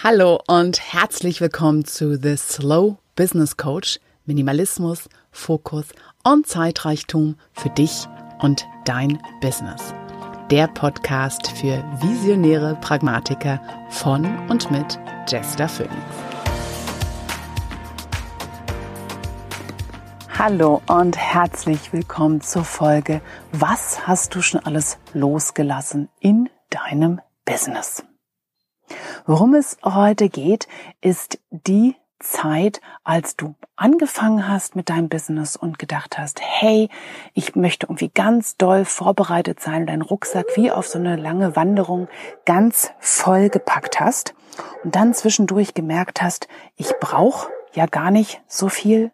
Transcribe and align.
Hallo 0.00 0.40
und 0.46 0.78
herzlich 0.92 1.40
willkommen 1.40 1.84
zu 1.84 2.16
The 2.16 2.36
Slow 2.36 2.98
Business 3.16 3.56
Coach. 3.56 3.98
Minimalismus, 4.26 5.08
Fokus 5.32 5.86
und 6.22 6.46
Zeitreichtum 6.46 7.34
für 7.52 7.68
dich 7.70 8.06
und 8.38 8.64
dein 8.84 9.18
Business. 9.40 9.92
Der 10.52 10.68
Podcast 10.68 11.48
für 11.48 11.82
visionäre 12.00 12.78
Pragmatiker 12.80 13.60
von 13.90 14.24
und 14.48 14.70
mit 14.70 15.00
Jester 15.26 15.68
Phoenix. 15.68 15.96
Hallo 20.38 20.80
und 20.86 21.16
herzlich 21.16 21.92
willkommen 21.92 22.40
zur 22.40 22.62
Folge 22.62 23.20
Was 23.50 24.06
hast 24.06 24.36
du 24.36 24.42
schon 24.42 24.60
alles 24.60 24.98
losgelassen 25.12 26.08
in 26.20 26.48
deinem 26.70 27.20
Business? 27.44 28.04
Worum 29.26 29.54
es 29.54 29.76
heute 29.84 30.28
geht, 30.28 30.68
ist 31.00 31.38
die 31.50 31.96
Zeit, 32.20 32.80
als 33.04 33.36
du 33.36 33.54
angefangen 33.76 34.48
hast 34.48 34.74
mit 34.74 34.88
deinem 34.88 35.08
Business 35.08 35.56
und 35.56 35.78
gedacht 35.78 36.18
hast, 36.18 36.40
hey, 36.42 36.88
ich 37.32 37.54
möchte 37.54 37.86
irgendwie 37.86 38.08
ganz 38.08 38.56
doll 38.56 38.84
vorbereitet 38.84 39.60
sein, 39.60 39.86
deinen 39.86 40.02
Rucksack 40.02 40.46
wie 40.56 40.70
auf 40.70 40.88
so 40.88 40.98
eine 40.98 41.16
lange 41.16 41.54
Wanderung 41.54 42.08
ganz 42.44 42.90
voll 42.98 43.50
gepackt 43.50 44.00
hast 44.00 44.34
und 44.82 44.96
dann 44.96 45.14
zwischendurch 45.14 45.74
gemerkt 45.74 46.20
hast, 46.20 46.48
ich 46.76 46.92
brauche 47.00 47.48
ja 47.74 47.86
gar 47.86 48.10
nicht 48.10 48.40
so 48.48 48.68
viel 48.68 49.12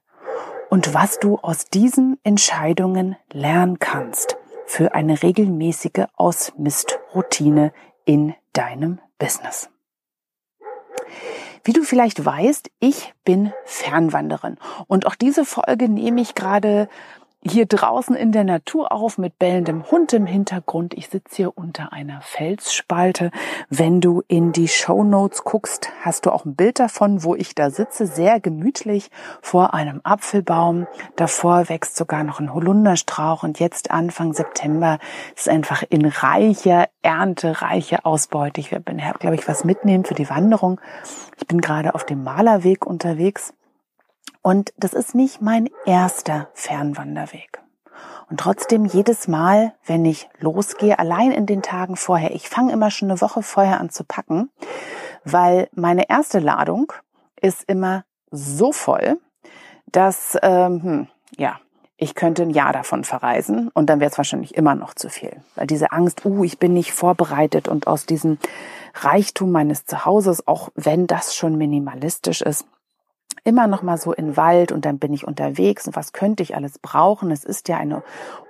und 0.70 0.95
was 0.95 1.20
du 1.20 1.38
aus 1.38 1.66
diesen 1.66 2.19
Entscheidungen 2.25 3.16
lernen 3.33 3.78
kannst 3.78 4.36
für 4.66 4.95
eine 4.95 5.22
regelmäßige 5.22 6.06
Ausmistroutine 6.16 7.72
in 8.06 8.34
deinem 8.55 8.98
Business. 9.18 9.70
Wie 11.64 11.72
du 11.72 11.82
vielleicht 11.82 12.24
weißt, 12.24 12.70
ich 12.78 13.14
bin 13.24 13.52
Fernwanderin 13.64 14.58
und 14.86 15.06
auch 15.06 15.14
diese 15.14 15.44
Folge 15.44 15.89
nehme 15.89 16.20
ich 16.20 16.34
gerade 16.34 16.89
hier 17.47 17.67
draußen 17.67 18.17
in 18.17 18.33
der 18.33 18.45
Natur 18.45 18.91
auf 18.91 19.19
mit 19.19 19.39
bellendem 19.39 19.91
Hund 19.91 20.12
im 20.14 20.25
Hintergrund. 20.25 20.95
Ich 20.95 21.09
sitze 21.09 21.37
hier 21.37 21.59
unter 21.59 21.92
einer 21.92 22.23
Felsspalte. 22.23 23.31
Wenn 23.69 24.01
du 24.01 24.23
in 24.28 24.53
die 24.53 24.69
Show 24.69 25.05
Notes 25.05 25.45
guckst, 25.45 25.91
hast 26.01 26.25
du 26.25 26.31
auch 26.31 26.47
ein 26.47 26.55
Bild 26.55 26.81
davon, 26.81 27.23
wo 27.23 27.34
ich 27.34 27.55
da 27.55 27.70
sitze, 27.70 28.06
sehr 28.06 28.41
gemütlich 28.41 29.11
vor 29.42 29.75
einem 29.75 30.01
Apfelbaum. 30.05 30.86
Davor 31.17 31.69
wächst 31.69 31.97
sogar 31.97 32.25
noch 32.25 32.41
ein 32.41 32.55
Holunderstrauch 32.55 33.42
und 33.42 33.61
jetzt 33.61 33.91
Anfang 33.91 34.33
September 34.33 34.98
ist 35.36 35.48
einfach 35.48 35.83
in 35.91 36.06
reicher 36.06 36.89
Ernte, 37.03 37.61
reiche 37.61 38.06
Ausbeute. 38.06 38.61
Ich 38.61 38.73
werde, 38.73 38.95
glaube 39.19 39.34
ich, 39.34 39.47
was 39.47 39.64
mitnehmen 39.64 40.05
für 40.05 40.14
die 40.14 40.31
Wanderung. 40.31 40.81
Ich 41.36 41.47
bin 41.47 41.61
gerade 41.61 41.95
auf 41.95 42.05
dem 42.05 42.25
Malerweg 42.25 42.86
unterwegs. 42.86 43.53
Und 44.42 44.72
das 44.77 44.92
ist 44.92 45.14
nicht 45.14 45.41
mein 45.41 45.70
erster 45.86 46.48
Fernwanderweg. 46.55 47.61
Und 48.30 48.41
trotzdem 48.41 48.84
jedes 48.84 49.28
Mal, 49.28 49.75
wenn 49.84 50.05
ich 50.05 50.28
losgehe, 50.39 50.98
allein 50.98 51.30
in 51.30 51.47
den 51.47 51.62
Tagen 51.62 51.97
vorher, 51.97 52.34
ich 52.34 52.48
fange 52.48 52.72
immer 52.72 52.91
schon 52.91 53.11
eine 53.11 53.20
Woche 53.20 53.42
vorher 53.42 53.80
an 53.80 53.91
zu 53.91 54.05
packen, 54.05 54.50
weil 55.25 55.69
meine 55.75 56.08
erste 56.08 56.39
Ladung 56.39 56.92
ist 57.41 57.64
immer 57.64 58.05
so 58.30 58.72
voll, 58.72 59.19
dass 59.86 60.36
ähm, 60.42 60.83
hm, 60.83 61.08
ja 61.36 61.58
ich 61.97 62.14
könnte 62.14 62.42
ein 62.42 62.50
Jahr 62.50 62.72
davon 62.72 63.05
verreisen 63.05 63.69
und 63.69 63.86
dann 63.89 64.00
wäre 64.00 64.11
es 64.11 64.19
wahrscheinlich 64.19 64.56
immer 64.56 64.75
noch 64.75 64.95
zu 64.95 65.08
viel, 65.08 65.36
weil 65.55 65.67
diese 65.67 65.92
Angst, 65.92 66.25
uh, 66.25 66.42
ich 66.42 66.58
bin 66.58 66.75
nicht 66.75 66.92
vorbereitet 66.92 67.69
und 67.69 67.86
aus 67.86 68.05
diesem 68.05 68.39
Reichtum 68.95 69.52
meines 69.52 69.86
Zuhauses, 69.86 70.47
auch 70.47 70.70
wenn 70.75 71.06
das 71.06 71.36
schon 71.36 71.56
minimalistisch 71.56 72.42
ist, 72.42 72.67
immer 73.45 73.67
noch 73.67 73.83
mal 73.83 73.98
so 73.98 74.12
in 74.12 74.37
Wald 74.37 74.73
und 74.73 74.87
dann 74.87 74.98
bin 74.98 75.12
ich 75.12 75.27
unterwegs 75.27 75.87
und 75.87 75.95
was 75.95 76.12
könnte 76.12 76.42
ich 76.42 76.56
alles 76.56 76.78
brauchen? 76.78 77.31
Es 77.31 77.45
ist 77.45 77.69
ja 77.69 77.77
eine 77.77 78.03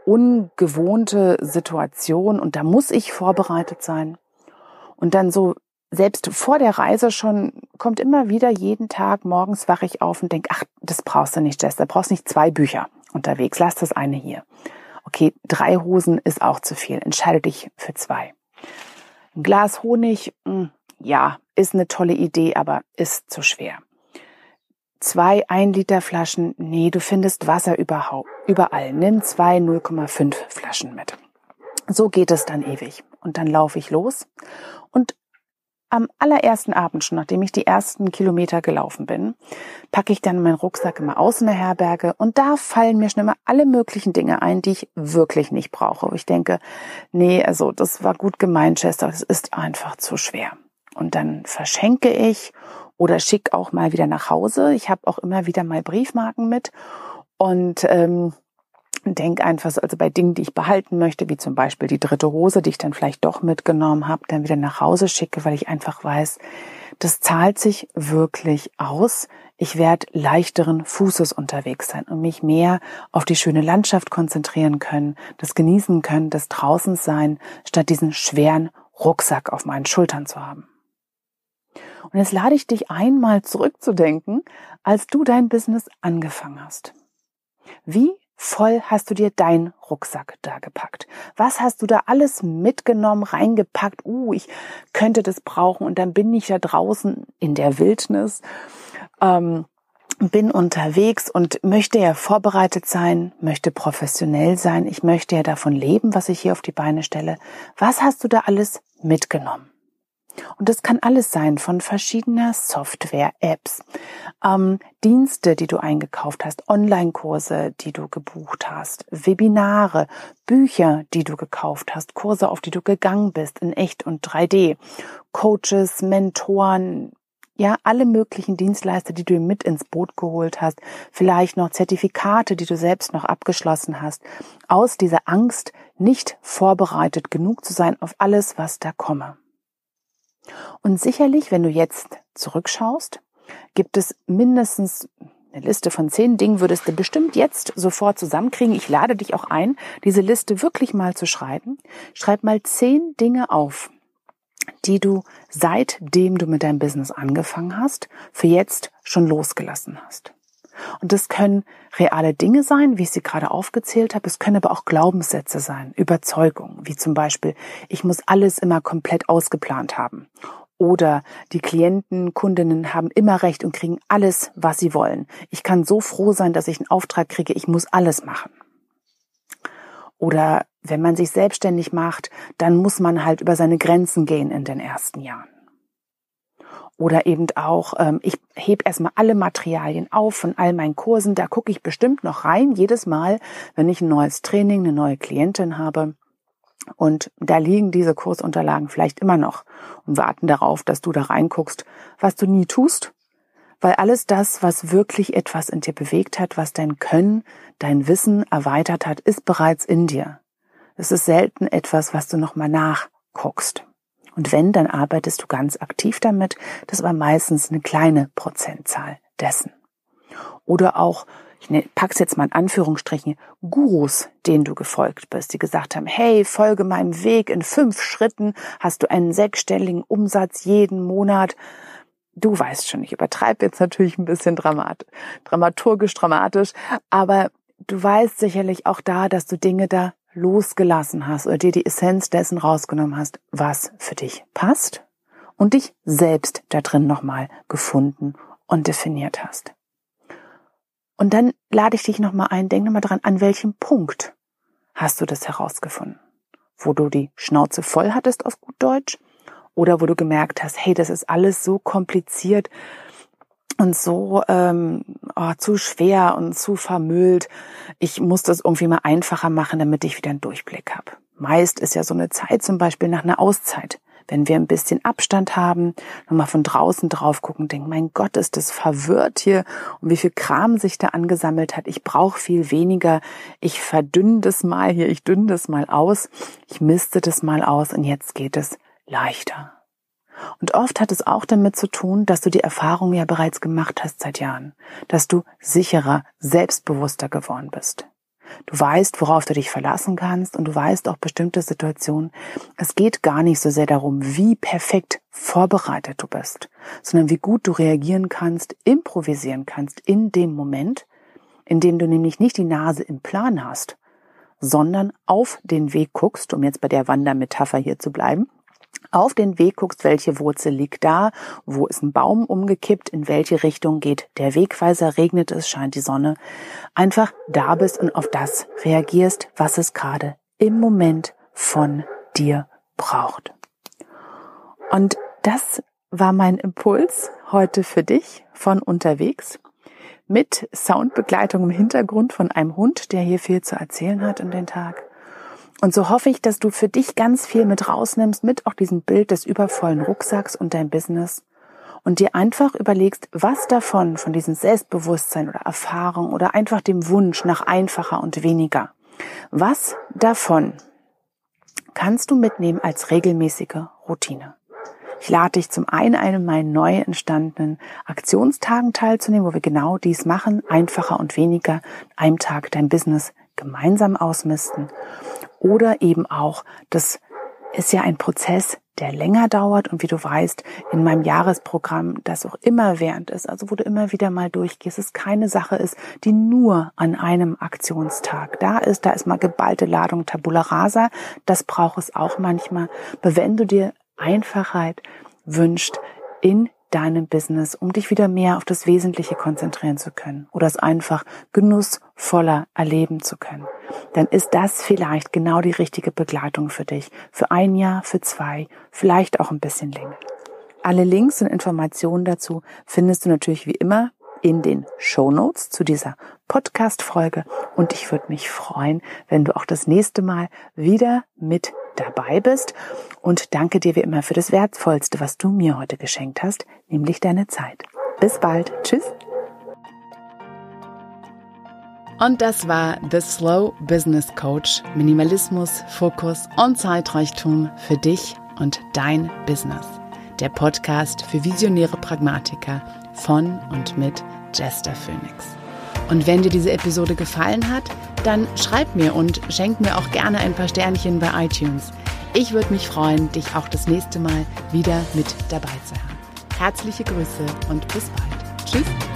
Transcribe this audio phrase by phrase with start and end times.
[0.06, 4.16] ungewohnte Situation und da muss ich vorbereitet sein.
[4.96, 5.54] Und dann so
[5.90, 10.32] selbst vor der Reise schon kommt immer wieder jeden Tag morgens wache ich auf und
[10.32, 13.74] denke, ach, das brauchst du nicht, Jess, da brauchst du nicht zwei Bücher unterwegs, lass
[13.74, 14.44] das eine hier.
[15.04, 18.32] Okay, drei Hosen ist auch zu viel, entscheide dich für zwei.
[19.36, 20.70] Ein Glas Honig, mh, hm,
[21.00, 23.78] ja, ist eine tolle Idee, aber ist zu schwer
[25.00, 26.54] zwei 1 Liter Flaschen.
[26.58, 28.92] Nee, du findest Wasser überhaupt, überall.
[28.92, 31.16] Nimm zwei 0,5 Flaschen mit.
[31.86, 33.04] So geht es dann ewig.
[33.20, 34.26] Und dann laufe ich los
[34.90, 35.14] und
[35.94, 39.36] am allerersten Abend schon, nachdem ich die ersten Kilometer gelaufen bin,
[39.92, 43.22] packe ich dann meinen Rucksack immer aus in der Herberge und da fallen mir schon
[43.22, 46.12] immer alle möglichen Dinge ein, die ich wirklich nicht brauche.
[46.16, 46.58] Ich denke,
[47.12, 50.56] nee, also das war gut gemeint, Chester, es ist einfach zu schwer.
[50.96, 52.52] Und dann verschenke ich
[52.96, 54.74] oder schick auch mal wieder nach Hause.
[54.74, 56.70] Ich habe auch immer wieder mal Briefmarken mit
[57.36, 58.32] und ähm,
[59.04, 62.62] denk einfach, also bei Dingen, die ich behalten möchte, wie zum Beispiel die dritte Hose,
[62.62, 66.02] die ich dann vielleicht doch mitgenommen habe, dann wieder nach Hause schicke, weil ich einfach
[66.04, 66.38] weiß,
[66.98, 69.28] das zahlt sich wirklich aus.
[69.56, 72.80] Ich werde leichteren Fußes unterwegs sein und mich mehr
[73.12, 78.70] auf die schöne Landschaft konzentrieren können, das genießen können, das draußen sein, statt diesen schweren
[78.98, 80.68] Rucksack auf meinen Schultern zu haben.
[82.02, 84.42] Und jetzt lade ich dich einmal zurückzudenken,
[84.82, 86.94] als du dein Business angefangen hast.
[87.84, 91.06] Wie voll hast du dir dein Rucksack da gepackt?
[91.36, 94.04] Was hast du da alles mitgenommen, reingepackt?
[94.04, 94.48] Uh, ich
[94.92, 98.42] könnte das brauchen und dann bin ich da draußen in der Wildnis,
[99.20, 99.64] ähm,
[100.18, 106.14] bin unterwegs und möchte ja vorbereitet sein, möchte professionell sein, ich möchte ja davon leben,
[106.14, 107.36] was ich hier auf die Beine stelle.
[107.76, 109.73] Was hast du da alles mitgenommen?
[110.58, 113.82] Und das kann alles sein, von verschiedener Software, Apps,
[114.44, 120.06] ähm, Dienste, die du eingekauft hast, Online-Kurse, die du gebucht hast, Webinare,
[120.46, 124.76] Bücher, die du gekauft hast, Kurse, auf die du gegangen bist, in echt und 3D,
[125.32, 127.12] Coaches, Mentoren,
[127.56, 130.80] ja, alle möglichen Dienstleister, die du mit ins Boot geholt hast,
[131.12, 134.22] vielleicht noch Zertifikate, die du selbst noch abgeschlossen hast,
[134.66, 139.36] aus dieser Angst, nicht vorbereitet genug zu sein auf alles, was da komme.
[140.82, 143.20] Und sicherlich, wenn du jetzt zurückschaust,
[143.74, 145.08] gibt es mindestens
[145.54, 148.74] eine Liste von zehn Dingen würdest du bestimmt jetzt sofort zusammenkriegen.
[148.74, 151.78] Ich lade dich auch ein, diese Liste wirklich mal zu schreiben.
[152.12, 153.90] Schreib mal zehn Dinge auf,
[154.84, 160.33] die du seitdem du mit deinem Business angefangen hast, für jetzt schon losgelassen hast.
[161.00, 161.64] Und das können
[161.98, 164.26] reale Dinge sein, wie ich sie gerade aufgezählt habe.
[164.26, 167.54] Es können aber auch Glaubenssätze sein, Überzeugungen, wie zum Beispiel,
[167.88, 170.28] ich muss alles immer komplett ausgeplant haben.
[170.76, 171.22] Oder
[171.52, 175.26] die Klienten, Kundinnen haben immer recht und kriegen alles, was sie wollen.
[175.50, 177.52] Ich kann so froh sein, dass ich einen Auftrag kriege.
[177.52, 178.50] Ich muss alles machen.
[180.18, 184.64] Oder wenn man sich selbstständig macht, dann muss man halt über seine Grenzen gehen in
[184.64, 185.53] den ersten Jahren.
[186.96, 191.34] Oder eben auch, ähm, ich heb erstmal alle Materialien auf von all meinen Kursen.
[191.34, 193.40] Da gucke ich bestimmt noch rein, jedes Mal,
[193.74, 196.14] wenn ich ein neues Training, eine neue Klientin habe.
[196.96, 199.64] Und da liegen diese Kursunterlagen vielleicht immer noch
[200.06, 201.84] und warten darauf, dass du da reinguckst,
[202.18, 203.12] was du nie tust.
[203.80, 207.42] Weil alles das, was wirklich etwas in dir bewegt hat, was dein Können,
[207.78, 210.40] dein Wissen erweitert hat, ist bereits in dir.
[210.96, 213.84] Es ist selten etwas, was du nochmal nachguckst.
[214.36, 216.56] Und wenn, dann arbeitest du ganz aktiv damit.
[216.86, 219.72] Das war meistens eine kleine Prozentzahl dessen.
[220.64, 221.26] Oder auch,
[221.60, 226.06] ich ne, pack's jetzt mal in Anführungsstrichen, Gurus, denen du gefolgt bist, die gesagt haben,
[226.06, 231.56] hey, folge meinem Weg in fünf Schritten, hast du einen sechsstelligen Umsatz jeden Monat.
[232.34, 235.08] Du weißt schon, ich übertreibe jetzt natürlich ein bisschen dramatisch,
[235.44, 236.72] dramaturgisch dramatisch,
[237.08, 237.50] aber
[237.86, 242.30] du weißt sicherlich auch da, dass du Dinge da losgelassen hast oder dir die Essenz
[242.30, 245.04] dessen rausgenommen hast, was für dich passt
[245.56, 248.34] und dich selbst da drin nochmal gefunden
[248.66, 249.74] und definiert hast.
[251.16, 254.34] Und dann lade ich dich nochmal ein, denk nochmal dran, an welchem Punkt
[254.94, 256.18] hast du das herausgefunden?
[256.76, 259.18] Wo du die Schnauze voll hattest auf gut Deutsch
[259.74, 262.68] oder wo du gemerkt hast, hey, das ist alles so kompliziert,
[263.78, 265.04] und so ähm,
[265.36, 267.48] oh, zu schwer und zu vermüllt.
[267.98, 271.12] Ich muss das irgendwie mal einfacher machen, damit ich wieder einen Durchblick habe.
[271.36, 274.00] Meist ist ja so eine Zeit zum Beispiel nach einer Auszeit.
[274.26, 275.94] Wenn wir ein bisschen Abstand haben,
[276.26, 279.64] nochmal von draußen drauf gucken, denken, mein Gott, ist das verwirrt hier
[280.00, 281.86] und wie viel Kram sich da angesammelt hat.
[281.86, 283.20] Ich brauche viel weniger.
[283.60, 286.30] Ich verdünne das mal hier, ich dünne das mal aus.
[286.70, 289.73] Ich misste das mal aus und jetzt geht es leichter.
[290.60, 294.02] Und oft hat es auch damit zu tun, dass du die Erfahrung ja bereits gemacht
[294.02, 294.74] hast seit Jahren,
[295.08, 298.06] dass du sicherer, selbstbewusster geworden bist.
[298.66, 302.30] Du weißt, worauf du dich verlassen kannst und du weißt auch bestimmte Situationen.
[302.76, 306.68] Es geht gar nicht so sehr darum, wie perfekt vorbereitet du bist,
[307.02, 311.06] sondern wie gut du reagieren kannst, improvisieren kannst in dem Moment,
[311.64, 313.96] in dem du nämlich nicht die Nase im Plan hast,
[314.60, 318.48] sondern auf den Weg guckst, um jetzt bei der Wandermetapher hier zu bleiben,
[319.10, 321.30] auf den Weg guckst, welche Wurzel liegt da,
[321.66, 326.00] wo ist ein Baum umgekippt, in welche Richtung geht der Wegweiser, regnet es, scheint die
[326.00, 326.34] Sonne,
[326.94, 332.04] einfach da bist und auf das reagierst, was es gerade im Moment von
[332.36, 333.52] dir braucht.
[334.90, 339.58] Und das war mein Impuls heute für dich von unterwegs
[340.26, 344.66] mit Soundbegleitung im Hintergrund von einem Hund, der hier viel zu erzählen hat in den
[344.66, 345.04] Tag.
[345.84, 349.02] Und so hoffe ich, dass du für dich ganz viel mit rausnimmst, mit auch diesem
[349.02, 351.42] Bild des übervollen Rucksacks und dein Business
[352.04, 357.44] und dir einfach überlegst, was davon, von diesem Selbstbewusstsein oder Erfahrung oder einfach dem Wunsch
[357.44, 358.92] nach einfacher und weniger,
[359.50, 360.72] was davon
[361.92, 364.54] kannst du mitnehmen als regelmäßige Routine.
[365.20, 369.98] Ich lade dich zum einen ein, in meinen neu entstandenen Aktionstagen teilzunehmen, wo wir genau
[369.98, 371.82] dies machen, einfacher und weniger,
[372.16, 374.88] einem Tag dein Business gemeinsam ausmisten
[375.64, 377.18] oder eben auch, das
[377.72, 380.62] ist ja ein Prozess, der länger dauert und wie du weißt,
[380.92, 384.98] in meinem Jahresprogramm, das auch immer während ist, also wo du immer wieder mal durchgehst,
[385.00, 389.04] es keine Sache ist, die nur an einem Aktionstag da ist.
[389.04, 391.08] Da ist mal geballte Ladung Tabula Rasa.
[391.46, 392.88] Das braucht es auch manchmal.
[393.20, 395.02] Aber wenn du dir Einfachheit
[395.44, 395.98] wünscht
[396.40, 400.76] in deinem Business, um dich wieder mehr auf das Wesentliche konzentrieren zu können oder es
[400.76, 403.66] einfach genussvoller erleben zu können,
[404.12, 407.10] dann ist das vielleicht genau die richtige Begleitung für dich.
[407.32, 410.16] Für ein Jahr, für zwei, vielleicht auch ein bisschen länger.
[410.82, 414.10] Alle Links und Informationen dazu findest du natürlich wie immer
[414.42, 416.16] in den Show Notes zu dieser
[416.48, 417.44] Podcast-Folge
[417.76, 422.74] und ich würde mich freuen, wenn du auch das nächste Mal wieder mit dabei bist
[423.20, 427.20] und danke dir wie immer für das Wertvollste, was du mir heute geschenkt hast, nämlich
[427.20, 427.82] deine Zeit.
[428.20, 428.72] Bis bald.
[428.82, 429.04] Tschüss.
[432.20, 434.82] Und das war The Slow Business Coach.
[434.94, 439.86] Minimalismus, Fokus und Zeitreichtum für dich und dein Business.
[440.40, 442.82] Der Podcast für visionäre Pragmatiker
[443.14, 444.24] von und mit
[444.54, 445.56] Jester Phoenix.
[446.08, 447.84] Und wenn dir diese Episode gefallen hat,
[448.24, 451.92] dann schreib mir und schenk mir auch gerne ein paar Sternchen bei iTunes.
[452.34, 456.18] Ich würde mich freuen, dich auch das nächste Mal wieder mit dabei zu haben.
[456.58, 458.66] Herzliche Grüße und bis bald.
[458.66, 459.13] Tschüss.